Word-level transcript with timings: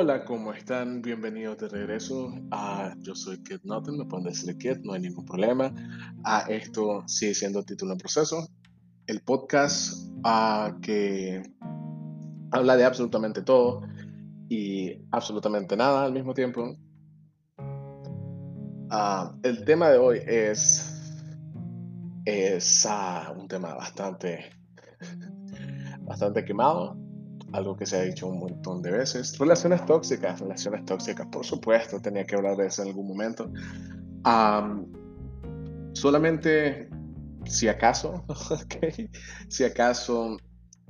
Hola, 0.00 0.24
¿cómo 0.24 0.52
están? 0.52 1.02
Bienvenidos 1.02 1.58
de 1.58 1.68
regreso. 1.68 2.32
a 2.52 2.94
yo 3.00 3.16
soy 3.16 3.42
Kid 3.42 3.62
Nothing, 3.64 3.98
me 3.98 4.04
pueden 4.04 4.26
decir 4.26 4.56
Kid, 4.56 4.76
no 4.84 4.92
hay 4.92 5.00
ningún 5.00 5.24
problema. 5.24 5.74
esto 6.48 7.02
sigue 7.08 7.34
siendo 7.34 7.64
título 7.64 7.94
en 7.94 7.98
proceso. 7.98 8.46
El 9.08 9.22
podcast 9.22 10.08
que 10.82 11.42
habla 12.52 12.76
de 12.76 12.84
absolutamente 12.84 13.42
todo 13.42 13.82
y 14.48 15.02
absolutamente 15.10 15.76
nada 15.76 16.04
al 16.04 16.12
mismo 16.12 16.32
tiempo. 16.32 16.76
el 19.42 19.64
tema 19.64 19.90
de 19.90 19.98
hoy 19.98 20.20
es, 20.24 21.26
es 22.24 22.86
un 23.36 23.48
tema 23.48 23.74
bastante, 23.74 24.48
bastante 26.02 26.44
quemado 26.44 27.07
algo 27.52 27.76
que 27.76 27.86
se 27.86 27.96
ha 27.96 28.02
dicho 28.02 28.26
un 28.26 28.38
montón 28.38 28.82
de 28.82 28.90
veces. 28.90 29.38
Relaciones 29.38 29.84
tóxicas, 29.86 30.40
relaciones 30.40 30.84
tóxicas, 30.84 31.26
por 31.28 31.44
supuesto, 31.44 32.00
tenía 32.00 32.24
que 32.24 32.36
hablar 32.36 32.56
de 32.56 32.66
eso 32.66 32.82
en 32.82 32.88
algún 32.88 33.08
momento. 33.08 33.50
solamente, 35.92 36.88
si 37.46 37.68
acaso, 37.68 38.24
si 39.48 39.64
acaso 39.64 40.36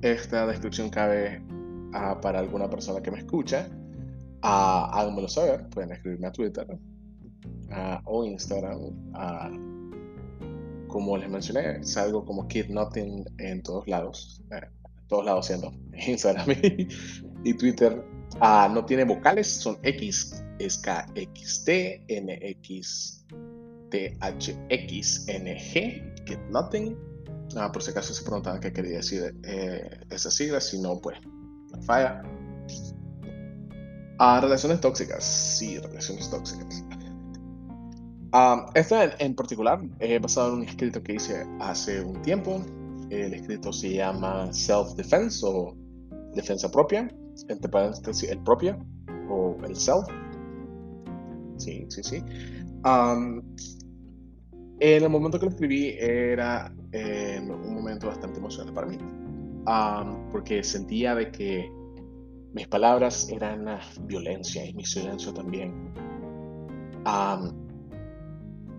esta 0.01 0.45
descripción 0.47 0.89
cabe 0.89 1.41
uh, 1.89 2.19
para 2.21 2.39
alguna 2.39 2.69
persona 2.69 3.01
que 3.01 3.11
me 3.11 3.19
escucha, 3.19 3.67
uh, 4.43 4.91
háganmelo 4.93 5.27
saber, 5.27 5.67
pueden 5.69 5.91
escribirme 5.91 6.27
a 6.27 6.31
Twitter 6.31 6.67
uh, 6.69 7.99
o 8.05 8.25
Instagram. 8.25 8.79
como 10.87 11.17
les 11.17 11.29
mencioné, 11.29 11.83
salgo 11.83 12.25
como 12.25 12.47
Kid 12.47 12.69
Nothing 12.69 13.23
en 13.37 13.61
todos 13.61 13.87
lados. 13.87 14.43
Eh, 15.09 15.15
todos 15.15 15.25
lados 15.25 15.47
siendo 15.47 15.71
Instagram 16.07 16.55
y, 17.43 17.53
Twitter. 17.55 18.05
Ah, 18.41 18.69
no 18.71 18.85
tiene 18.85 19.03
vocales, 19.03 19.47
son 19.47 19.77
X, 19.81 20.43
es 20.59 20.77
K, 20.77 21.05
X, 21.15 21.63
T, 21.65 22.03
N, 22.07 22.39
X, 22.41 23.25
T, 23.89 24.17
H, 24.19 24.57
X, 24.69 25.25
N, 25.27 25.55
G, 25.55 26.25
Get 26.25 26.39
Nothing. 26.51 26.95
Ah, 27.55 27.71
por 27.71 27.81
si 27.81 27.89
acaso 27.89 28.13
se 28.13 28.23
preguntaban 28.23 28.59
qué 28.61 28.71
quería 28.71 28.97
decir 28.97 29.35
eh, 29.43 29.89
esa 30.11 30.29
sigla, 30.29 30.61
si 30.61 30.79
no, 30.79 30.99
pues, 31.01 31.17
la 31.71 31.81
falla. 31.81 32.21
Ah, 34.19 34.39
relaciones 34.41 34.79
tóxicas, 34.79 35.23
sí, 35.23 35.79
relaciones 35.79 36.29
tóxicas. 36.29 36.85
esta 38.75 39.03
en, 39.05 39.11
en 39.17 39.35
particular 39.35 39.81
he 39.99 40.19
basado 40.19 40.49
en 40.49 40.59
un 40.59 40.63
escrito 40.65 41.01
que 41.01 41.13
hice 41.13 41.47
hace 41.59 42.01
un 42.01 42.21
tiempo 42.21 42.63
el 43.09 43.33
escrito 43.33 43.71
se 43.73 43.95
llama 43.95 44.51
Self-Defense 44.51 45.45
o 45.45 45.75
defensa 46.35 46.69
propia, 46.69 47.09
entre 47.47 47.69
paréntesis, 47.69 48.29
el 48.29 48.41
propio 48.43 48.77
o 49.29 49.57
el 49.65 49.75
self. 49.75 50.05
Sí, 51.57 51.85
sí, 51.89 52.03
sí. 52.03 52.23
en 54.79 55.03
el 55.03 55.09
momento 55.09 55.39
que 55.39 55.45
lo 55.45 55.51
escribí 55.51 55.95
era 55.99 56.73
un 56.93 57.73
momento 57.73 58.07
bastante 58.07 58.39
emocionante 58.39 58.73
para 58.73 58.87
mí, 58.87 58.97
porque 60.31 60.63
sentía 60.63 61.15
de 61.15 61.31
que 61.31 61.69
mis 62.53 62.67
palabras 62.67 63.29
eran 63.29 63.65
violencia 64.03 64.65
y 64.65 64.73
mi 64.73 64.85
silencio 64.85 65.33
también. 65.33 65.93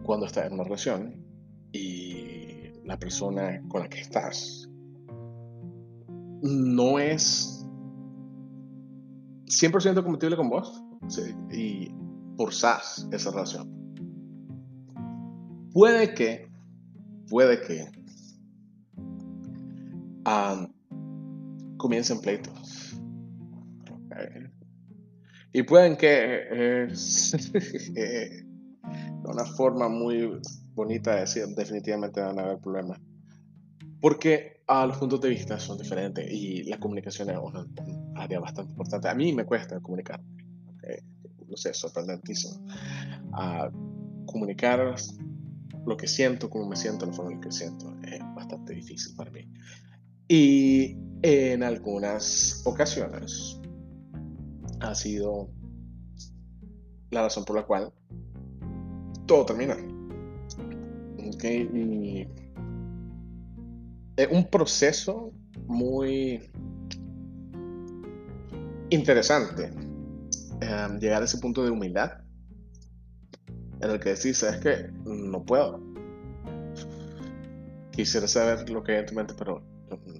cuando 0.03 0.27
estaba 0.27 0.47
en 0.47 0.55
una 0.55 0.65
relación 0.65 1.25
y 1.73 2.40
la 2.91 2.99
persona 2.99 3.63
con 3.69 3.83
la 3.83 3.89
que 3.89 4.01
estás 4.01 4.69
no 6.43 6.99
es 6.99 7.65
100% 9.47 10.03
compatible 10.03 10.37
con 10.37 10.51
vos 10.51 10.83
y 11.53 11.89
forzás 12.37 13.07
esa 13.13 13.31
relación. 13.31 13.71
Puede 15.73 16.15
que, 16.15 16.51
puede 17.29 17.61
que 17.61 17.87
comiencen 21.77 22.21
pleitos. 22.21 23.01
Y 25.53 25.63
pueden 25.63 25.97
que 25.97 26.09
eh, 27.95 28.43
de 28.43 29.29
una 29.29 29.45
forma 29.45 29.89
muy 29.89 30.41
bonita 30.81 31.17
decir, 31.17 31.47
definitivamente 31.49 32.21
van 32.21 32.39
a 32.39 32.43
haber 32.43 32.59
problemas. 32.59 33.01
Porque 34.01 34.63
a 34.67 34.87
los 34.87 34.97
puntos 34.97 35.21
de 35.21 35.29
vista 35.29 35.59
son 35.59 35.77
diferentes 35.77 36.31
y 36.31 36.65
la 36.65 36.79
comunicación 36.79 37.31
es 37.31 37.39
una, 37.39 37.67
área 38.17 38.41
bastante 38.41 38.73
importante. 38.73 39.09
A 39.09 39.15
mí 39.15 39.33
me 39.33 39.45
cuesta 39.45 39.81
comunicar. 39.81 40.21
No 41.49 41.57
sé, 41.57 41.75
sorprendentísimo. 41.75 42.65
a 43.33 43.71
comunicar 44.27 44.95
lo 45.85 45.97
que 45.97 46.07
siento, 46.07 46.49
cómo 46.49 46.69
me 46.69 46.77
siento, 46.77 47.07
la 47.07 47.13
forma 47.13 47.33
en 47.33 47.41
que 47.41 47.51
siento, 47.51 47.93
es 48.05 48.21
bastante 48.35 48.75
difícil 48.75 49.17
para 49.17 49.31
mí. 49.31 49.51
Y 50.29 50.97
en 51.23 51.63
algunas 51.63 52.63
ocasiones 52.65 53.61
ha 54.81 54.95
sido 54.95 55.51
la 57.11 57.23
razón 57.23 57.45
por 57.45 57.57
la 57.57 57.67
cual 57.67 57.93
todo 59.27 59.47
termina. 59.47 59.77
Y 61.43 62.27
es 64.17 64.29
un 64.31 64.45
proceso 64.51 65.33
muy 65.67 66.51
interesante 68.91 69.73
em, 70.61 70.99
llegar 70.99 71.23
a 71.23 71.25
ese 71.25 71.39
punto 71.39 71.65
de 71.65 71.71
humildad 71.71 72.21
en 73.81 73.91
el 73.91 74.01
que 74.01 74.11
decís, 74.11 74.39
¿sabes 74.39 74.61
que 74.61 74.91
No 75.05 75.43
puedo. 75.45 75.81
Quisiera 77.93 78.29
saber 78.29 78.69
lo 78.71 78.83
que 78.83 78.93
hay 78.93 78.99
en 78.99 79.07
tu 79.07 79.15
mente, 79.15 79.35
pero 79.37 79.63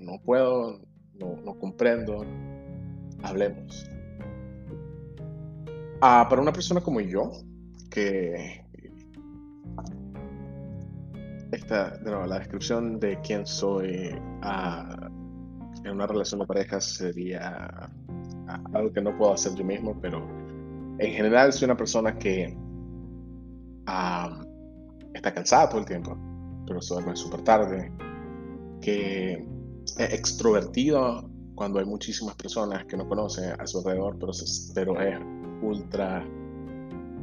no 0.01 0.21
puedo, 0.23 0.81
no, 1.15 1.37
no 1.45 1.59
comprendo. 1.59 2.25
Hablemos. 3.23 3.87
Ah, 6.01 6.27
para 6.29 6.41
una 6.41 6.53
persona 6.53 6.81
como 6.81 7.01
yo, 7.01 7.31
que 7.91 8.65
esta, 11.53 11.99
la 12.05 12.39
descripción 12.39 13.01
de 13.01 13.19
quién 13.21 13.47
soy 13.47 14.11
ah, 14.43 15.11
en 15.85 15.93
una 15.93 16.07
relación 16.07 16.41
de 16.41 16.47
pareja 16.47 16.81
sería 16.81 17.91
ah, 18.49 18.63
algo 18.73 18.93
que 18.93 19.01
no 19.01 19.17
puedo 19.17 19.33
hacer 19.33 19.55
yo 19.55 19.65
mismo, 19.65 19.99
pero 20.01 20.27
en 20.99 21.13
general 21.13 21.53
soy 21.53 21.67
una 21.67 21.77
persona 21.77 22.17
que 22.19 22.57
está 25.15 25.35
cansada 25.35 25.69
todo 25.69 25.81
el 25.81 25.87
tiempo, 25.87 26.17
pero 26.67 26.81
se 26.81 26.95
duerme 26.95 27.17
súper 27.17 27.43
tarde, 27.43 27.93
que 28.81 29.45
es 29.99 30.13
extrovertido 30.13 31.29
cuando 31.55 31.81
hay 31.81 31.85
muchísimas 31.85 32.35
personas 32.37 32.85
que 32.85 32.97
no 32.97 33.09
conoce 33.09 33.51
a 33.51 33.67
su 33.67 33.79
alrededor, 33.79 34.17
pero, 34.19 34.33
pero 34.75 35.01
es 35.01 35.19
ultra... 35.63 36.25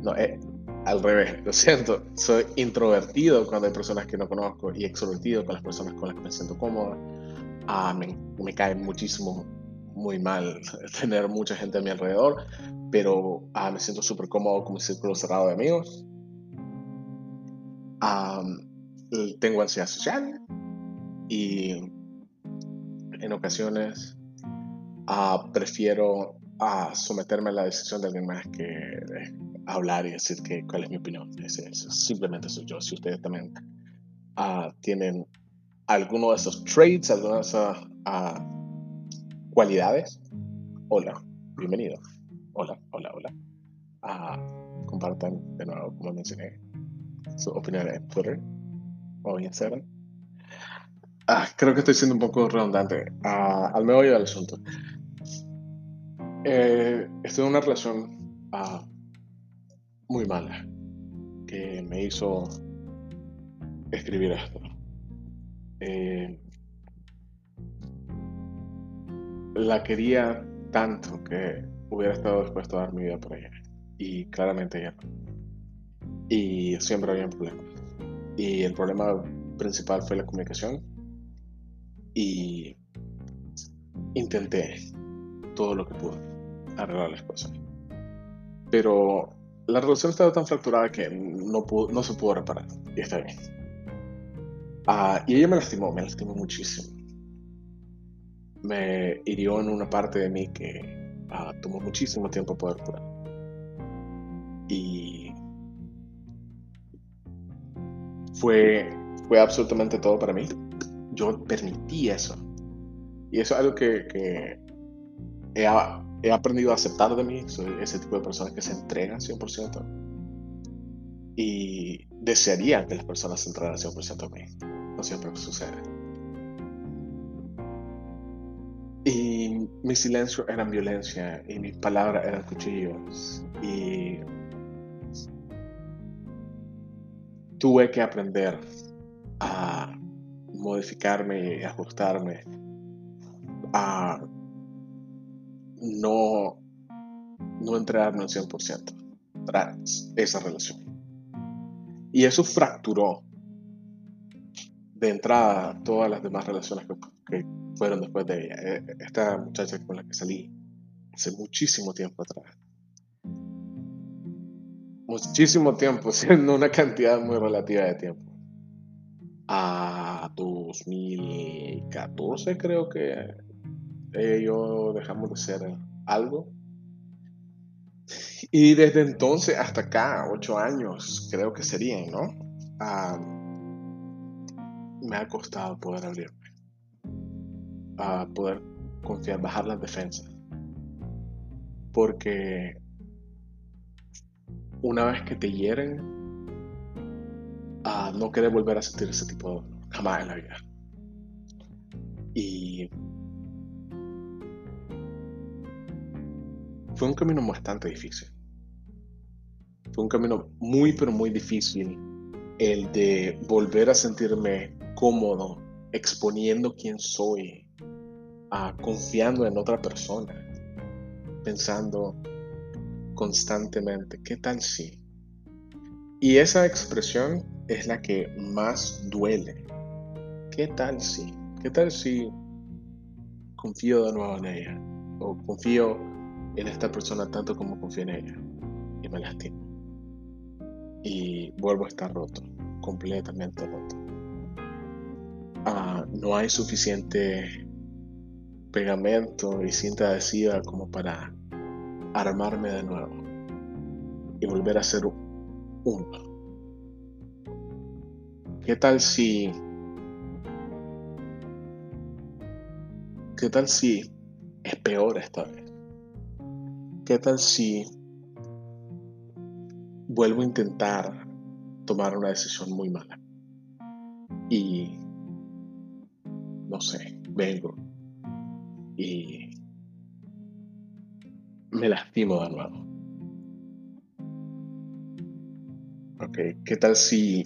No, 0.01 0.13
es, 0.15 0.39
al 0.87 1.03
revés, 1.03 1.45
lo 1.45 1.51
siento, 1.51 2.01
soy 2.13 2.45
introvertido 2.55 3.45
cuando 3.45 3.67
hay 3.67 3.73
personas 3.73 4.07
que 4.07 4.17
no 4.17 4.29
conozco 4.29 4.73
y 4.73 4.85
extrovertido 4.85 5.43
con 5.45 5.55
las 5.55 5.63
personas 5.63 5.93
con 5.95 6.07
las 6.07 6.15
que 6.15 6.23
me 6.23 6.31
siento 6.31 6.57
cómodo. 6.57 6.95
Ah, 7.67 7.93
me, 7.93 8.17
me, 8.41 8.53
cae 8.53 8.73
muchísimo, 8.73 9.43
muy 9.95 10.17
mal 10.17 10.61
tener 11.01 11.27
mucha 11.27 11.57
gente 11.57 11.79
a 11.79 11.81
mi 11.81 11.89
alrededor, 11.89 12.45
pero 12.89 13.43
ah, 13.53 13.69
me 13.69 13.81
siento 13.81 14.01
súper 14.01 14.29
cómodo 14.29 14.63
con 14.63 14.75
mi 14.75 14.79
círculo 14.79 15.13
cerrado 15.13 15.47
de 15.47 15.53
amigos. 15.55 16.05
Ah, 17.99 18.43
tengo 19.41 19.61
ansiedad 19.61 19.87
social 19.87 20.39
y 21.27 21.91
en 23.19 23.33
ocasiones 23.33 24.17
prefiero 25.51 26.37
someterme 26.93 27.49
a 27.49 27.53
la 27.53 27.63
decisión 27.65 28.01
de 28.01 28.07
alguien 28.07 28.25
más 28.25 28.47
que 28.47 29.01
hablar 29.67 30.05
y 30.05 30.11
decir 30.11 30.41
que, 30.41 30.65
cuál 30.65 30.83
es 30.83 30.89
mi 30.89 30.97
opinión. 30.97 31.29
simplemente 31.49 32.49
soy 32.49 32.65
yo. 32.65 32.81
Si 32.81 32.95
ustedes 32.95 33.21
también 33.21 33.53
uh, 34.37 34.71
tienen 34.81 35.27
alguno 35.87 36.29
de 36.29 36.37
esos 36.37 36.63
traits, 36.63 37.11
alguna 37.11 37.35
de 37.35 37.41
esas 37.41 37.77
uh, 38.07 39.51
cualidades, 39.51 40.19
hola, 40.89 41.21
bienvenido. 41.57 41.99
Hola, 42.53 42.79
hola, 42.91 43.11
hola. 43.13 43.33
Uh, 44.03 44.85
compartan 44.85 45.57
de 45.57 45.65
nuevo, 45.65 45.95
como 45.97 46.13
mencioné, 46.13 46.59
su 47.37 47.49
opinión 47.51 47.87
en 47.89 48.07
Twitter 48.07 48.39
o 49.23 49.39
Instagram. 49.39 49.83
creo 51.57 51.73
que 51.73 51.79
estoy 51.79 51.93
siendo 51.93 52.15
un 52.15 52.21
poco 52.21 52.47
redundante. 52.47 53.11
al 53.23 53.85
meollo 53.85 54.13
del 54.13 54.23
asunto. 54.23 54.57
Eh, 56.45 57.05
estoy 57.23 57.43
en 57.43 57.49
una 57.49 57.59
relación 57.59 58.17
muy 60.09 60.25
mala 60.25 60.65
que 61.47 61.81
me 61.81 62.03
hizo 62.05 62.43
escribir 63.91 64.31
esto. 64.31 64.59
Eh, 65.79 66.39
la 69.55 69.83
quería 69.83 70.45
tanto 70.71 71.23
que 71.23 71.65
hubiera 71.89 72.13
estado 72.13 72.43
dispuesto 72.43 72.77
a 72.77 72.81
dar 72.81 72.93
mi 72.93 73.03
vida 73.03 73.19
por 73.19 73.37
ella. 73.37 73.51
Y 73.97 74.25
claramente 74.25 74.79
ella 74.79 74.93
no. 75.01 75.09
Y 76.29 76.77
siempre 76.79 77.11
había 77.11 77.29
problemas. 77.29 77.65
Y 78.35 78.63
el 78.63 78.73
problema 78.73 79.23
principal 79.57 80.01
fue 80.03 80.17
la 80.17 80.25
comunicación. 80.25 80.83
Y 82.13 82.75
intenté 84.13 84.75
todo 85.55 85.75
lo 85.75 85.87
que 85.87 85.93
pude 85.95 86.17
arreglar 86.77 87.11
las 87.11 87.23
cosas. 87.23 87.53
Pero 88.69 89.36
la 89.67 89.81
relación 89.81 90.11
estaba 90.11 90.31
tan 90.31 90.47
fracturada 90.47 90.91
que 90.91 91.09
no, 91.09 91.65
no 91.91 92.03
se 92.03 92.13
pudo 92.13 92.35
reparar. 92.35 92.65
Y 92.95 93.01
está 93.01 93.17
bien. 93.17 93.37
Ah, 94.87 95.23
y 95.27 95.35
ella 95.35 95.49
me 95.49 95.57
lastimó, 95.57 95.91
me 95.91 96.01
lastimó 96.01 96.33
muchísimo. 96.33 96.97
Me 98.63 99.21
hirió 99.25 99.59
en 99.59 99.69
una 99.69 99.89
parte 99.89 100.19
de 100.19 100.29
mí 100.29 100.47
que 100.47 100.81
ah, 101.29 101.53
tomó 101.61 101.81
muchísimo 101.81 102.29
tiempo 102.29 102.57
poder 102.57 102.77
curar. 102.83 103.03
Y 104.69 105.33
fue, 108.35 108.89
fue 109.27 109.39
absolutamente 109.39 109.99
todo 109.99 110.17
para 110.17 110.31
mí. 110.31 110.47
Yo 111.11 111.43
permití 111.43 112.09
eso. 112.09 112.35
Y 113.31 113.41
eso 113.41 113.55
es 113.55 113.59
algo 113.59 113.75
que, 113.75 114.07
que 114.07 114.57
he, 115.55 115.67
he, 116.23 116.31
aprendido 116.31 116.71
a 116.71 116.75
aceptar 116.75 117.15
de 117.15 117.23
mí. 117.23 117.43
Soy 117.47 117.67
ese 117.81 117.99
tipo 117.99 118.17
de 118.17 118.23
persona 118.23 118.53
que 118.53 118.61
se 118.61 118.73
entrega 118.73 119.17
100%. 119.17 119.85
Y 121.35 122.07
desearía 122.21 122.85
que 122.85 122.95
las 122.95 123.05
personas 123.05 123.41
se 123.41 123.49
entregaran 123.49 123.77
100% 123.77 124.25
a 124.25 124.29
mí. 124.29 124.45
No 124.95 125.03
siempre 125.03 125.35
sucede. 125.35 125.77
Y 129.05 129.69
mi 129.83 129.95
silencio 129.95 130.45
era 130.49 130.65
violencia 130.65 131.41
y 131.47 131.59
mis 131.59 131.77
palabras 131.77 132.25
eran 132.25 132.43
cuchillos. 132.43 133.43
Y 133.61 134.19
tuve 137.57 137.89
que 137.89 138.01
aprender 138.01 138.59
a 139.39 139.95
modificarme 140.53 141.59
y 141.59 141.63
ajustarme 141.63 142.43
a 143.73 144.19
no, 145.81 146.59
no 147.61 147.77
entregarme 147.77 148.23
al 148.23 148.29
100% 148.29 148.95
tras 149.45 150.11
esa 150.15 150.39
relación. 150.39 150.83
Y 152.11 152.25
eso 152.25 152.43
fracturó 152.43 153.23
de 154.95 155.09
entrada 155.09 155.79
todas 155.83 156.09
las 156.09 156.23
demás 156.23 156.45
relaciones 156.45 156.87
que, 157.27 157.45
fueron 157.75 158.01
después 158.01 158.25
de 158.25 158.45
ella. 158.45 158.55
Eh, 158.55 158.83
esta 158.99 159.37
muchacha 159.37 159.77
con 159.85 159.97
la 159.97 160.03
que 160.03 160.13
salí 160.13 160.51
hace 161.13 161.31
muchísimo 161.31 161.93
tiempo 161.93 162.23
atrás. 162.23 162.57
Muchísimo 165.07 165.75
tiempo, 165.75 166.11
siendo 166.15 166.55
una 166.55 166.69
cantidad 166.69 167.21
muy 167.21 167.37
relativa 167.37 167.83
de 167.83 167.95
tiempo. 167.95 168.33
A 169.47 170.31
2014 170.35 172.57
creo 172.57 172.89
que 172.89 173.46
ella 174.17 174.51
dejamos 174.93 175.29
de 175.29 175.37
ser 175.37 175.77
algo. 176.05 176.49
Y 178.51 178.75
desde 178.75 179.01
entonces 179.01 179.57
hasta 179.57 179.81
acá, 179.81 180.29
ocho 180.31 180.57
años 180.57 181.27
creo 181.31 181.53
que 181.53 181.63
serían, 181.63 182.09
¿no? 182.11 182.33
Me 185.01 185.17
ha 185.17 185.27
costado 185.27 185.77
poder 185.77 186.05
abrirme, 186.05 186.37
a 187.97 188.25
poder 188.33 188.61
confiar, 189.03 189.41
bajar 189.41 189.65
las 189.67 189.81
defensas. 189.81 190.29
Porque 191.93 192.77
una 194.81 195.05
vez 195.05 195.23
que 195.23 195.35
te 195.35 195.51
hieren, 195.51 196.15
no 198.15 198.31
quieres 198.31 198.53
volver 198.53 198.77
a 198.77 198.81
sentir 198.81 199.09
ese 199.09 199.25
tipo 199.25 199.49
de 199.49 199.55
dolor, 199.55 199.69
jamás 199.89 200.21
en 200.21 200.27
la 200.27 200.35
vida. 200.35 200.55
Y 202.33 202.89
fue 206.97 207.07
un 207.07 207.13
camino 207.13 207.45
bastante 207.45 207.89
difícil. 207.89 208.27
Fue 209.93 210.03
un 210.03 210.09
camino 210.09 210.49
muy, 210.59 210.93
pero 210.93 211.11
muy 211.11 211.29
difícil 211.29 211.97
el 212.57 212.91
de 212.91 213.39
volver 213.47 213.89
a 213.89 213.93
sentirme 213.93 214.75
cómodo 214.95 215.61
exponiendo 215.91 216.75
quién 216.75 216.97
soy, 216.97 217.67
confiando 218.81 219.45
en 219.45 219.57
otra 219.57 219.79
persona, 219.79 220.33
pensando 221.43 222.15
constantemente, 223.13 224.19
¿qué 224.23 224.37
tal 224.37 224.59
si? 224.59 224.99
Y 226.19 226.37
esa 226.37 226.65
expresión 226.65 227.45
es 227.67 227.85
la 227.85 228.01
que 228.01 228.27
más 228.37 229.07
duele. 229.09 229.65
¿Qué 230.51 230.67
tal 230.75 230.99
si? 230.99 231.31
¿Qué 231.61 231.69
tal 231.69 231.91
si 231.91 232.27
confío 233.55 234.05
de 234.05 234.13
nuevo 234.13 234.37
en 234.39 234.45
ella? 234.45 234.81
O 235.19 235.37
confío 235.45 236.06
en 236.57 236.67
esta 236.67 236.91
persona 236.91 237.29
tanto 237.29 237.55
como 237.55 237.79
confío 237.79 238.03
en 238.03 238.09
ella 238.09 238.35
y 239.03 239.09
me 239.09 239.19
lastimo. 239.19 239.57
Y 241.03 241.51
vuelvo 241.61 241.85
a 241.85 241.87
estar 241.87 242.13
roto, 242.13 242.41
completamente 242.81 243.65
roto. 243.65 243.95
Ah, 245.65 246.05
no 246.11 246.35
hay 246.35 246.49
suficiente 246.49 247.67
pegamento 248.71 249.63
y 249.63 249.71
cinta 249.71 250.09
adhesiva 250.09 250.61
como 250.63 250.89
para 250.89 251.33
armarme 252.13 252.71
de 252.71 252.83
nuevo 252.83 253.15
y 254.39 254.45
volver 254.47 254.77
a 254.79 254.83
ser 254.83 255.03
uno. 255.05 256.27
¿Qué 258.65 258.75
tal 258.75 258.99
si... 258.99 259.51
¿Qué 263.37 263.49
tal 263.51 263.67
si 263.67 264.11
es 264.63 264.75
peor 264.77 265.19
esta 265.19 265.43
vez? 265.43 265.66
¿Qué 267.07 267.17
tal 267.19 267.39
si 267.39 267.85
vuelvo 270.09 270.41
a 270.41 270.43
intentar 270.43 271.25
tomar 271.85 272.17
una 272.17 272.27
decisión 272.27 272.69
muy 272.71 272.89
mala? 272.89 273.17
Y 274.49 274.99
no 276.67 276.81
sé, 276.81 277.17
vengo 277.29 277.77
y 278.97 279.51
me 281.71 281.87
lastimo 281.87 282.43
de 282.43 282.49
nuevo. 282.49 282.85
Ok, 286.19 286.37
¿qué 286.65 286.75
tal 286.75 286.97
si... 286.97 287.45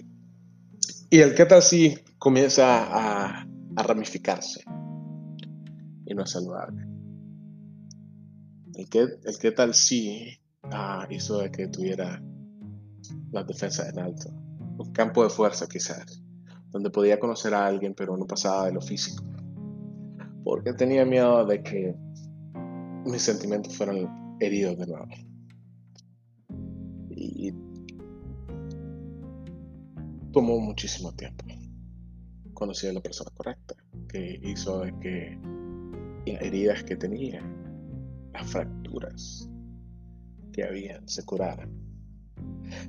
Y 1.08 1.18
el 1.20 1.36
qué 1.36 1.46
tal 1.46 1.62
si 1.62 1.94
comienza 2.18 3.38
a, 3.38 3.46
ramificarse 3.76 4.64
y 6.04 6.14
no 6.14 6.22
a 6.22 6.26
saludable. 6.26 6.91
El 8.74 8.88
qué, 8.88 9.06
el 9.24 9.54
tal 9.54 9.74
si 9.74 10.38
ah, 10.64 11.06
hizo 11.10 11.38
de 11.38 11.50
que 11.50 11.68
tuviera 11.68 12.22
las 13.30 13.46
defensas 13.46 13.88
en 13.88 13.98
alto. 13.98 14.30
Un 14.78 14.92
campo 14.92 15.22
de 15.22 15.30
fuerza 15.30 15.66
quizás 15.68 16.22
donde 16.72 16.90
podía 16.90 17.20
conocer 17.20 17.54
a 17.54 17.66
alguien, 17.66 17.94
pero 17.94 18.16
no 18.16 18.26
pasaba 18.26 18.66
de 18.66 18.72
lo 18.72 18.80
físico. 18.80 19.22
Porque 20.42 20.72
tenía 20.72 21.04
miedo 21.04 21.44
de 21.44 21.62
que 21.62 21.94
mis 23.04 23.22
sentimientos 23.22 23.76
fueran 23.76 24.36
heridos 24.40 24.78
de 24.78 24.86
nuevo. 24.86 25.06
Y 27.10 27.52
tomó 30.32 30.58
muchísimo 30.58 31.12
tiempo. 31.12 31.44
Conocí 32.54 32.86
a 32.86 32.92
la 32.92 33.00
persona 33.00 33.30
correcta, 33.34 33.74
que 34.08 34.40
hizo 34.42 34.80
de 34.80 34.98
que 34.98 35.38
las 36.24 36.42
heridas 36.42 36.82
que 36.84 36.96
tenía, 36.96 37.42
las 38.32 38.50
fracturas 38.50 39.48
que 40.52 40.64
había, 40.64 41.00
se 41.06 41.24
curaran. 41.24 41.70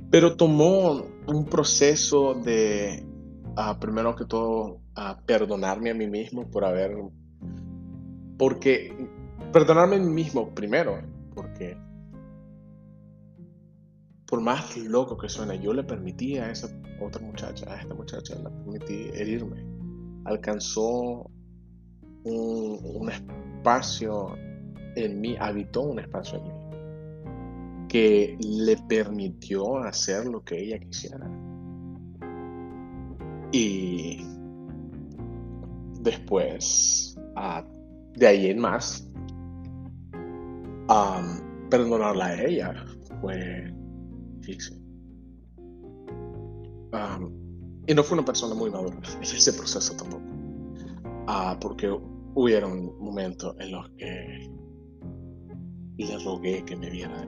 Pero 0.10 0.36
tomó 0.36 1.06
un 1.28 1.46
proceso 1.46 2.34
de 2.34 3.06
primero 3.80 4.16
que 4.16 4.26
todo, 4.26 4.82
a 4.96 5.18
perdonarme 5.18 5.92
a 5.92 5.94
mí 5.94 6.08
mismo 6.08 6.50
por 6.50 6.66
haber... 6.66 6.96
Porque... 8.38 9.10
Perdonarme 9.52 9.98
a 9.98 10.00
mí 10.00 10.10
mismo 10.10 10.54
primero, 10.54 11.00
porque... 11.36 11.78
Por 14.26 14.42
más 14.42 14.76
loco 14.78 15.18
que 15.18 15.30
suene, 15.30 15.60
yo 15.60 15.74
le 15.74 15.84
permití 15.84 16.38
a 16.38 16.50
esa 16.50 16.68
otra 17.00 17.22
muchacha, 17.22 17.72
a 17.72 17.82
esta 17.82 17.94
muchacha, 17.94 18.36
le 18.36 18.50
permití 18.50 19.10
herirme. 19.14 19.64
Alcanzó 20.26 21.30
un, 22.24 22.80
un 22.84 23.12
espacio 23.12 24.36
en 24.96 25.22
mí, 25.22 25.36
habitó 25.40 25.82
un 25.82 26.00
espacio 26.00 26.40
en 26.40 26.44
mí, 26.44 27.88
que 27.88 28.38
le 28.40 28.78
permitió 28.88 29.78
hacer 29.78 30.26
lo 30.26 30.44
que 30.44 30.60
ella 30.60 30.80
quisiera 30.80 31.30
y 33.54 34.18
después, 36.02 37.16
ah, 37.36 37.64
de 38.16 38.28
ahí 38.28 38.48
en 38.48 38.60
más, 38.60 39.08
perdonarla 41.70 42.26
a 42.26 42.44
ella 42.44 42.74
fue 43.22 43.72
difícil. 44.40 44.82
y 47.86 47.94
no 47.94 48.04
fue 48.04 48.18
una 48.18 48.26
persona 48.26 48.56
muy 48.56 48.72
madura 48.72 48.98
ese 49.22 49.54
proceso 49.54 49.96
tampoco. 49.96 50.24
Porque 51.62 51.96
hubieron 52.34 52.98
momentos 53.00 53.56
en 53.60 53.72
los 53.72 53.88
que 53.92 54.50
le 55.98 56.18
rogué 56.20 56.64
que 56.66 56.76
me 56.76 56.90
viera 56.90 57.26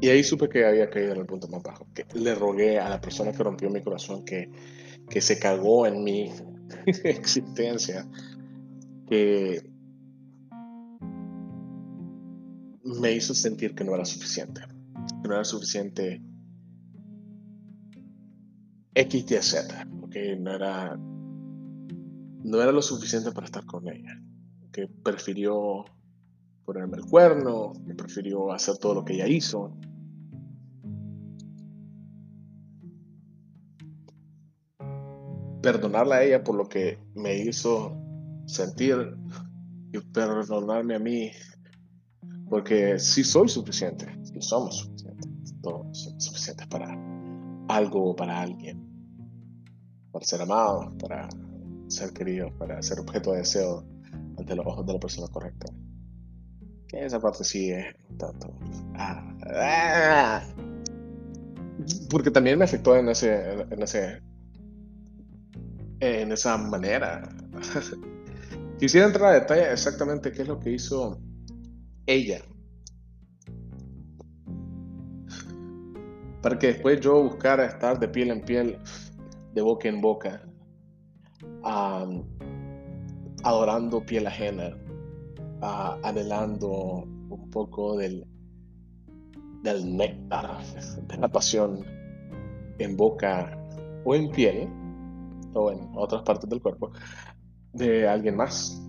Y 0.00 0.08
ahí 0.08 0.22
supe 0.22 0.48
que 0.48 0.64
había 0.64 0.88
caído 0.88 1.12
en 1.12 1.20
el 1.20 1.26
punto 1.26 1.48
más 1.48 1.62
bajo. 1.62 1.86
Que 1.94 2.06
le 2.14 2.34
rogué 2.34 2.78
a 2.78 2.88
la 2.88 3.00
persona 3.00 3.32
que 3.32 3.42
rompió 3.42 3.68
mi 3.70 3.82
corazón, 3.82 4.24
que, 4.24 4.50
que 5.10 5.20
se 5.20 5.38
cagó 5.38 5.86
en 5.86 6.02
mi 6.02 6.30
existencia, 7.04 8.08
que 9.08 9.70
me 12.84 13.12
hizo 13.12 13.34
sentir 13.34 13.74
que 13.74 13.84
no 13.84 13.94
era 13.94 14.04
suficiente. 14.04 14.62
Que 15.22 15.28
no 15.28 15.34
era 15.34 15.44
suficiente 15.44 16.22
X, 18.94 19.30
Y, 19.30 19.42
Z. 19.42 19.88
Que 20.10 20.36
no 20.36 20.54
era, 20.54 20.96
no 20.96 22.62
era 22.62 22.72
lo 22.72 22.82
suficiente 22.82 23.30
para 23.32 23.46
estar 23.46 23.66
con 23.66 23.88
ella. 23.88 24.20
Que 24.72 24.88
prefirió 24.88 25.84
ponerme 26.68 26.98
el 26.98 27.06
cuerno, 27.06 27.72
que 27.86 27.94
prefirió 27.94 28.52
hacer 28.52 28.76
todo 28.76 28.96
lo 28.96 29.02
que 29.02 29.14
ella 29.14 29.26
hizo. 29.26 29.72
Perdonarla 35.62 36.16
a 36.16 36.24
ella 36.24 36.44
por 36.44 36.56
lo 36.56 36.68
que 36.68 36.98
me 37.14 37.38
hizo 37.38 37.96
sentir 38.44 39.16
y 39.94 39.98
perdonarme 40.12 40.96
a 40.96 40.98
mí 40.98 41.30
porque 42.50 42.98
si 42.98 43.24
soy 43.24 43.48
suficiente, 43.48 44.06
si 44.22 44.38
somos 44.42 44.76
suficientes, 44.76 45.54
todos 45.62 45.86
somos 45.98 46.22
suficientes 46.22 46.66
para 46.66 46.88
algo 47.68 48.10
o 48.10 48.14
para 48.14 48.42
alguien, 48.42 48.78
para 50.12 50.24
ser 50.26 50.42
amados, 50.42 50.94
para 51.00 51.30
ser 51.88 52.12
queridos, 52.12 52.52
para 52.58 52.82
ser 52.82 53.00
objeto 53.00 53.32
de 53.32 53.38
deseo 53.38 53.86
ante 54.36 54.54
los 54.54 54.66
ojos 54.66 54.84
de 54.84 54.92
la 54.92 55.00
persona 55.00 55.28
correcta. 55.28 55.72
Esa 56.92 57.20
parte 57.20 57.44
sí 57.44 57.70
es 57.70 57.94
tanto. 58.16 58.52
Ah, 58.96 59.36
ah. 59.54 60.42
porque 62.10 62.30
también 62.30 62.58
me 62.58 62.64
afectó 62.64 62.96
en 62.96 63.08
ese, 63.08 63.52
en 63.70 63.82
ese, 63.82 64.22
en 66.00 66.32
esa 66.32 66.56
manera. 66.56 67.28
Quisiera 68.78 69.06
entrar 69.06 69.32
a 69.32 69.40
detalle 69.40 69.72
exactamente 69.72 70.32
qué 70.32 70.42
es 70.42 70.48
lo 70.48 70.58
que 70.58 70.70
hizo 70.72 71.20
ella. 72.06 72.40
Para 76.40 76.58
que 76.58 76.68
después 76.68 77.00
yo 77.00 77.22
buscara 77.22 77.66
estar 77.66 77.98
de 77.98 78.08
piel 78.08 78.30
en 78.30 78.40
piel, 78.40 78.78
de 79.52 79.60
boca 79.60 79.88
en 79.88 80.00
boca, 80.00 80.40
adorando 83.42 84.00
piel 84.06 84.26
ajena, 84.26 84.78
anhelando 85.60 87.04
un 87.30 87.50
poco 87.50 87.96
del, 87.96 88.26
del 89.62 89.96
néctar, 89.96 90.58
de 91.08 91.16
la 91.16 91.28
pasión 91.28 91.84
en 92.78 92.96
boca 92.96 93.58
o 94.04 94.14
en 94.14 94.30
piel, 94.30 94.68
o 95.54 95.70
en 95.70 95.90
otras 95.94 96.22
partes 96.22 96.48
del 96.48 96.60
cuerpo, 96.60 96.92
de 97.72 98.08
alguien 98.08 98.36
más. 98.36 98.82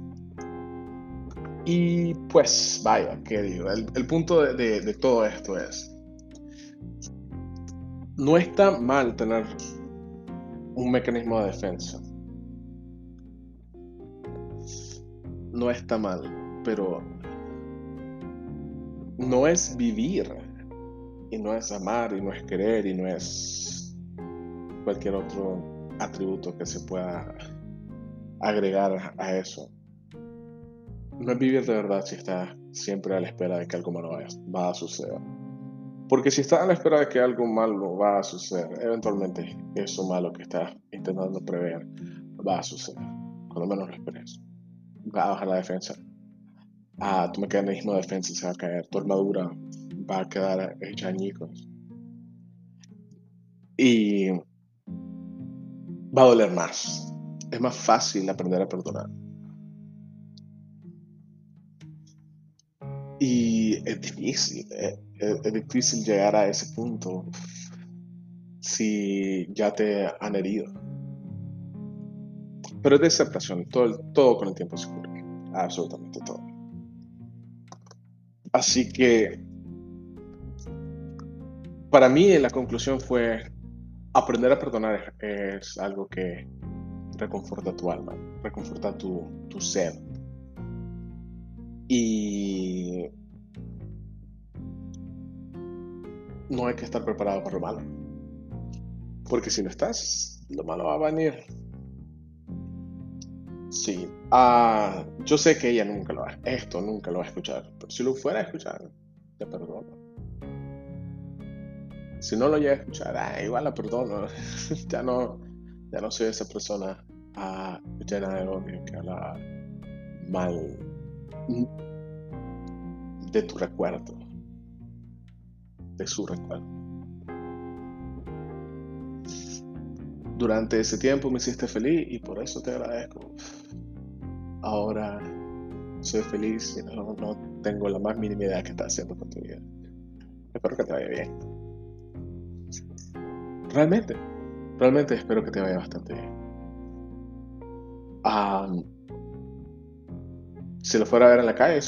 Y 1.66 2.14
pues, 2.30 2.82
vaya, 2.84 3.22
¿qué 3.24 3.42
digo? 3.42 3.70
El, 3.70 4.08
punto 4.08 4.42
de, 4.42 4.94
todo 4.96 5.26
esto 5.26 5.58
es, 5.58 5.96
no 8.18 8.38
está 8.38 8.80
mal 8.80 9.16
tener 9.16 9.46
un 10.76 10.92
mecanismo 10.92 11.40
de 11.42 11.46
defensa. 11.48 12.02
No 15.52 15.70
está 15.70 15.98
mal, 15.98 16.39
pero 16.64 17.02
no 19.18 19.48
es 19.48 19.76
vivir, 19.78 20.34
y 21.32 21.38
no 21.38 21.54
es 21.54 21.72
amar, 21.72 22.14
y 22.14 22.22
no 22.22 22.34
es 22.34 22.44
querer, 22.44 22.86
y 22.86 22.94
no 22.94 23.08
es 23.08 23.96
cualquier 24.84 25.16
otro 25.16 25.62
atributo 26.00 26.58
que 26.58 26.66
se 26.66 26.80
pueda 26.82 27.36
agregar 28.40 29.14
a 29.18 29.38
eso 29.38 29.70
no 31.20 31.34
es 31.34 31.38
vivir 31.38 31.66
de 31.66 31.74
verdad 31.74 32.06
si 32.06 32.16
estás 32.16 32.56
siempre 32.72 33.16
a 33.16 33.20
la 33.20 33.28
espera 33.28 33.60
de 33.60 33.68
que 33.68 33.76
algo 33.76 33.92
malo 33.92 34.10
va 34.10 34.70
a 34.70 34.74
suceder. 34.74 35.20
Porque 36.08 36.32
si 36.32 36.42
estás 36.42 36.62
a 36.62 36.66
la 36.66 36.74
espera 36.74 37.00
de 37.00 37.10
que 37.10 37.20
algo 37.20 37.46
malo 37.46 37.98
va 37.98 38.20
a 38.20 38.24
suceder, 38.24 38.70
eventualmente 38.82 39.56
eso 39.76 40.08
malo 40.08 40.32
que 40.32 40.44
estás 40.44 40.76
intentando 40.92 41.44
prever 41.46 41.86
va 42.48 42.60
a 42.60 42.64
suceder. 42.64 43.04
Cuando 43.50 43.68
menos 43.68 43.90
lo 43.90 43.94
esperes. 43.94 44.42
Va 45.16 45.24
a 45.24 45.30
bajar 45.30 45.48
la 45.48 45.56
defensa. 45.56 45.96
Ah, 47.02 47.32
tu 47.32 47.40
mecanismo 47.42 47.94
de 47.94 48.02
defensa 48.02 48.34
se 48.34 48.46
va 48.46 48.52
a 48.52 48.56
caer. 48.56 48.88
Tu 48.88 48.98
armadura 48.98 49.50
va 50.10 50.22
a 50.22 50.30
quedar 50.30 50.78
hecha 50.82 51.08
añicos. 51.08 51.70
Y 53.78 54.30
va 54.30 56.24
a 56.24 56.26
doler 56.26 56.52
más. 56.52 57.14
Es 57.52 57.62
más 57.62 57.76
fácil 57.76 58.30
aprender 58.30 58.62
a 58.62 58.68
perdonar. 58.68 59.10
Y 63.20 63.76
es 63.88 64.00
difícil, 64.02 64.66
eh, 64.72 64.98
es, 65.20 65.54
difícil 65.54 66.06
llegar 66.06 66.36
a 66.36 66.48
ese 66.48 66.74
punto 66.74 67.26
si 68.62 69.48
ya 69.54 69.72
te 69.72 70.08
han 70.20 70.36
herido. 70.36 70.72
Pero 72.82 72.96
es 72.96 73.02
de 73.02 73.08
aceptación, 73.08 73.66
todo, 73.66 74.00
todo 74.14 74.38
con 74.38 74.48
el 74.50 74.54
tiempo 74.54 74.78
se 74.78 74.88
cura, 74.88 75.12
absolutamente 75.54 76.20
todo. 76.26 76.49
Así 78.52 78.92
que 78.92 79.40
para 81.90 82.10
mí 82.10 82.38
la 82.38 82.50
conclusión 82.50 83.00
fue 83.00 83.52
aprender 84.14 84.52
a 84.52 84.60
perdonar 84.60 85.14
es 85.20 85.78
algo 85.78 86.08
que 86.08 86.48
reconforta 87.18 87.76
tu 87.76 87.92
alma, 87.92 88.16
reconforta 88.44 88.98
tu, 88.98 89.28
tu 89.50 89.60
ser, 89.60 89.94
y 91.90 93.10
no 96.50 96.68
hay 96.68 96.76
que 96.76 96.86
estar 96.86 97.04
preparado 97.04 97.44
para 97.44 97.56
lo 97.56 97.62
malo. 97.62 97.82
Porque 99.28 99.50
si 99.50 99.64
no 99.64 99.70
estás, 99.70 100.46
lo 100.50 100.64
malo 100.64 100.86
va 100.86 100.96
a 100.96 101.12
venir. 101.12 101.44
Sí. 103.72 104.08
Ah, 104.32 105.04
yo 105.26 105.38
sé 105.38 105.58
que 105.58 105.72
ella 105.72 105.86
nunca 105.86 106.14
lo 106.14 106.22
va, 106.22 106.38
esto 106.44 106.80
nunca 106.80 107.10
lo 107.10 107.20
va 107.20 107.26
a 107.26 107.28
escuchar. 107.28 107.72
Si 107.90 108.04
lo 108.04 108.14
fuera 108.14 108.40
a 108.40 108.44
escuchar, 108.44 108.90
te 109.38 109.46
perdono. 109.48 109.98
Si 112.20 112.38
no 112.38 112.48
lo 112.48 112.58
llega 112.58 112.72
a 112.72 112.76
escuchar, 112.76 113.18
ah, 113.18 113.44
igual 113.44 113.64
la 113.64 113.74
perdono. 113.74 114.28
ya 114.88 115.02
no, 115.02 115.40
ya 115.92 116.00
no 116.00 116.12
soy 116.12 116.28
esa 116.28 116.46
persona 116.46 117.04
ah, 117.36 117.82
llena 118.06 118.36
de 118.36 118.48
odio 118.48 118.86
que 118.86 118.96
habla 118.96 119.36
mal 120.30 120.78
de 123.32 123.42
tu 123.44 123.58
recuerdo, 123.58 124.14
de 125.96 126.06
su 126.06 126.28
recuerdo. 126.28 126.66
Durante 130.38 130.80
ese 130.80 130.98
tiempo 130.98 131.30
me 131.30 131.38
hiciste 131.38 131.68
feliz 131.68 132.08
y 132.10 132.20
por 132.20 132.42
eso 132.42 132.62
te 132.62 132.72
agradezco. 132.72 133.36
Ahora 134.62 135.20
soy 136.02 136.22
feliz 136.22 136.78
y 136.78 136.84
no, 136.84 137.16
tengo 137.62 137.90
la 137.90 138.00
más 138.00 138.18
mínima 138.18 138.46
idea 138.46 138.58
de 138.58 138.64
qué 138.64 138.72
estás 138.72 138.88
haciendo 138.88 139.16
con 139.16 139.30
tu 139.30 139.40
vida. 139.40 139.58
Espero 140.54 140.76
que 140.76 140.84
te 140.84 140.94
vaya 140.94 141.08
bien. 141.08 141.40
Realmente, 143.74 144.16
realmente 144.80 145.16
espero 145.16 145.44
que 145.44 145.52
te 145.52 145.62
vaya 145.62 145.78
bastante 145.78 146.14
bien. 146.14 146.40
si 150.82 150.98
lo 150.98 151.06
fuera 151.06 151.28
a 151.28 151.30
ver 151.30 151.40
en 151.40 151.46
la 151.46 151.56
calle, 151.56 151.80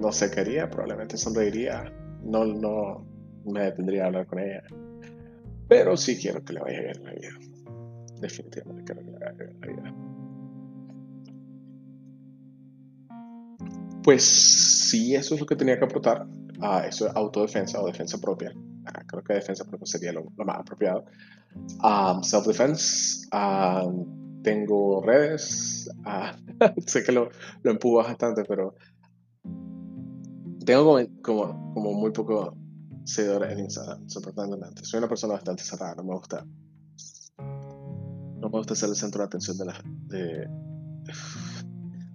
no 0.00 0.12
sé 0.12 0.30
qué 0.30 0.40
haría, 0.40 0.70
probablemente 0.70 1.16
sonreiría, 1.16 1.92
no, 2.22 2.44
no 2.44 3.06
me 3.44 3.62
detendría 3.62 4.04
a 4.04 4.06
hablar 4.06 4.26
con 4.26 4.38
ella. 4.38 4.62
Pero 5.68 5.96
sí 5.96 6.16
quiero 6.18 6.42
que 6.44 6.54
le 6.54 6.60
vaya 6.60 6.80
bien 6.80 7.04
la 7.04 7.12
vida. 7.12 7.28
Definitivamente 8.20 8.84
quiero 8.84 9.04
que 9.04 9.12
le 9.12 9.18
vaya 9.18 9.32
bien 9.32 9.60
la 9.60 9.66
vida. 9.66 10.05
Pues 14.06 14.22
sí, 14.22 15.16
eso 15.16 15.34
es 15.34 15.40
lo 15.40 15.46
que 15.48 15.56
tenía 15.56 15.76
que 15.80 15.84
aportar. 15.84 16.28
a 16.60 16.86
eso 16.86 17.08
es 17.08 17.16
autodefensa 17.16 17.82
o 17.82 17.88
defensa 17.88 18.16
propia. 18.18 18.52
Ah, 18.84 19.02
creo 19.04 19.20
que 19.24 19.34
defensa 19.34 19.64
propia 19.64 19.84
sería 19.84 20.12
lo, 20.12 20.26
más 20.44 20.60
apropiado. 20.60 21.04
Um, 21.82 22.22
Self-defense. 22.22 23.26
Um, 23.32 24.42
tengo 24.44 25.02
redes. 25.02 25.90
Sé 26.86 27.02
que 27.02 27.10
lo, 27.10 27.30
lo 27.64 27.70
empujo 27.72 27.96
bastante, 27.96 28.44
pero 28.44 28.76
tengo 30.64 31.00
como, 31.20 31.72
como, 31.74 31.92
muy 31.92 32.12
poco 32.12 32.56
seguidores 33.02 33.50
en 33.54 33.58
Instagram, 33.58 34.08
sorprendentemente. 34.08 34.84
Soy 34.84 34.98
una 34.98 35.08
persona 35.08 35.34
bastante 35.34 35.64
cerrada, 35.64 35.96
no 35.96 36.04
me 36.04 36.14
gusta. 36.14 36.46
No 37.38 38.48
me 38.50 38.58
gusta 38.58 38.76
ser 38.76 38.88
el 38.88 38.94
centro 38.94 39.22
de 39.22 39.26
atención 39.26 39.58
de, 39.58 39.64
la, 39.64 39.74
de, 40.06 40.48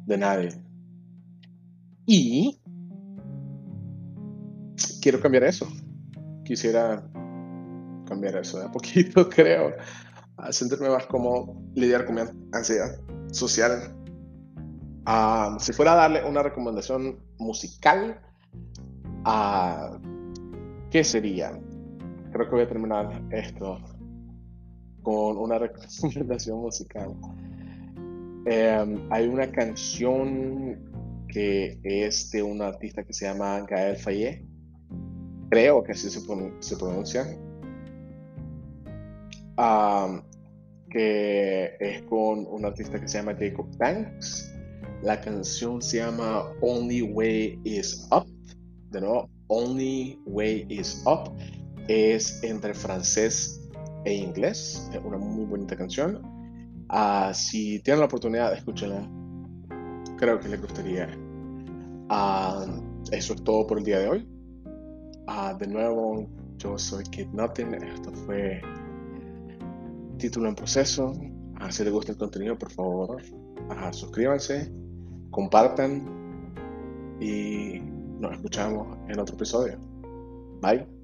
de 0.05 0.17
nadie. 0.17 0.70
Y 2.05 2.59
quiero 5.01 5.19
cambiar 5.19 5.43
eso. 5.43 5.67
Quisiera 6.43 7.03
cambiar 8.07 8.35
eso 8.37 8.59
de 8.59 8.65
a 8.65 8.71
poquito, 8.71 9.29
creo. 9.35 9.73
A 10.37 10.51
sentirme 10.51 10.89
más 10.89 11.05
como 11.07 11.61
lidiar 11.75 12.05
con 12.05 12.15
mi 12.15 12.21
ansiedad 12.53 12.99
social. 13.31 13.95
Ah, 15.05 15.57
si 15.59 15.73
fuera 15.73 15.93
a 15.93 15.95
darle 15.95 16.23
una 16.23 16.43
recomendación 16.43 17.19
musical, 17.37 18.19
uh, 19.25 19.97
¿qué 20.89 21.03
sería? 21.03 21.59
Creo 22.31 22.45
que 22.45 22.55
voy 22.55 22.63
a 22.63 22.67
terminar 22.67 23.21
esto 23.31 23.79
con 25.01 25.37
una 25.37 25.57
recomendación 25.59 26.59
musical. 26.59 27.15
Em, 28.45 28.99
hay 29.11 29.27
una 29.27 29.51
canción 29.51 30.90
que 31.31 31.79
es 31.83 32.29
de 32.31 32.43
un 32.43 32.61
artista 32.61 33.03
que 33.03 33.13
se 33.13 33.25
llama 33.25 33.61
Gael 33.61 33.95
Fayet. 33.95 34.43
Creo 35.49 35.83
que 35.83 35.93
así 35.93 36.09
se, 36.09 36.21
pronuncia. 36.21 37.25
que 40.89 41.75
es 41.79 42.01
con 42.03 42.45
un 42.47 42.65
artista 42.65 42.99
que 42.99 43.07
se 43.07 43.17
llama 43.19 43.35
Jacob 43.39 43.65
Banks. 43.77 44.53
La 45.03 45.19
canción 45.19 45.81
se 45.81 45.97
llama 45.97 46.51
Only 46.61 47.01
Way 47.01 47.59
Is 47.63 48.07
Up. 48.11 48.27
De 48.91 49.01
nuevo, 49.01 49.29
Only 49.47 50.19
Way 50.25 50.67
Is 50.69 51.01
Up. 51.05 51.33
Es 51.87 52.43
entre 52.43 52.73
francés 52.73 53.69
e 54.05 54.13
inglés. 54.13 54.89
Es 54.93 54.99
una 55.03 55.17
muy 55.17 55.45
bonita 55.45 55.75
canción. 55.75 56.21
Uh, 56.89 57.33
si 57.33 57.79
tienen 57.79 58.01
la 58.01 58.05
oportunidad, 58.05 58.53
escúchenla. 58.53 59.09
Creo 60.17 60.39
que 60.39 60.49
les 60.49 60.61
gustaría. 60.61 61.20
Uh, 62.11 62.65
eso 63.11 63.33
es 63.33 63.43
todo 63.45 63.65
por 63.65 63.77
el 63.77 63.85
día 63.85 63.99
de 63.99 64.09
hoy. 64.09 64.27
Uh, 65.27 65.57
de 65.57 65.67
nuevo, 65.67 66.27
yo 66.57 66.77
soy 66.77 67.05
Kid 67.05 67.27
Nothing. 67.27 67.73
Esto 67.75 68.11
fue 68.25 68.61
título 70.17 70.49
en 70.49 70.55
proceso. 70.55 71.13
si 71.69 71.83
les 71.85 71.93
gusta 71.93 72.11
el 72.11 72.17
contenido, 72.17 72.57
por 72.57 72.69
favor, 72.71 73.21
suscríbanse, 73.91 74.69
compartan 75.29 76.03
y 77.21 77.79
nos 78.19 78.33
escuchamos 78.33 78.97
en 79.07 79.17
otro 79.17 79.35
episodio. 79.35 79.77
Bye. 80.61 81.00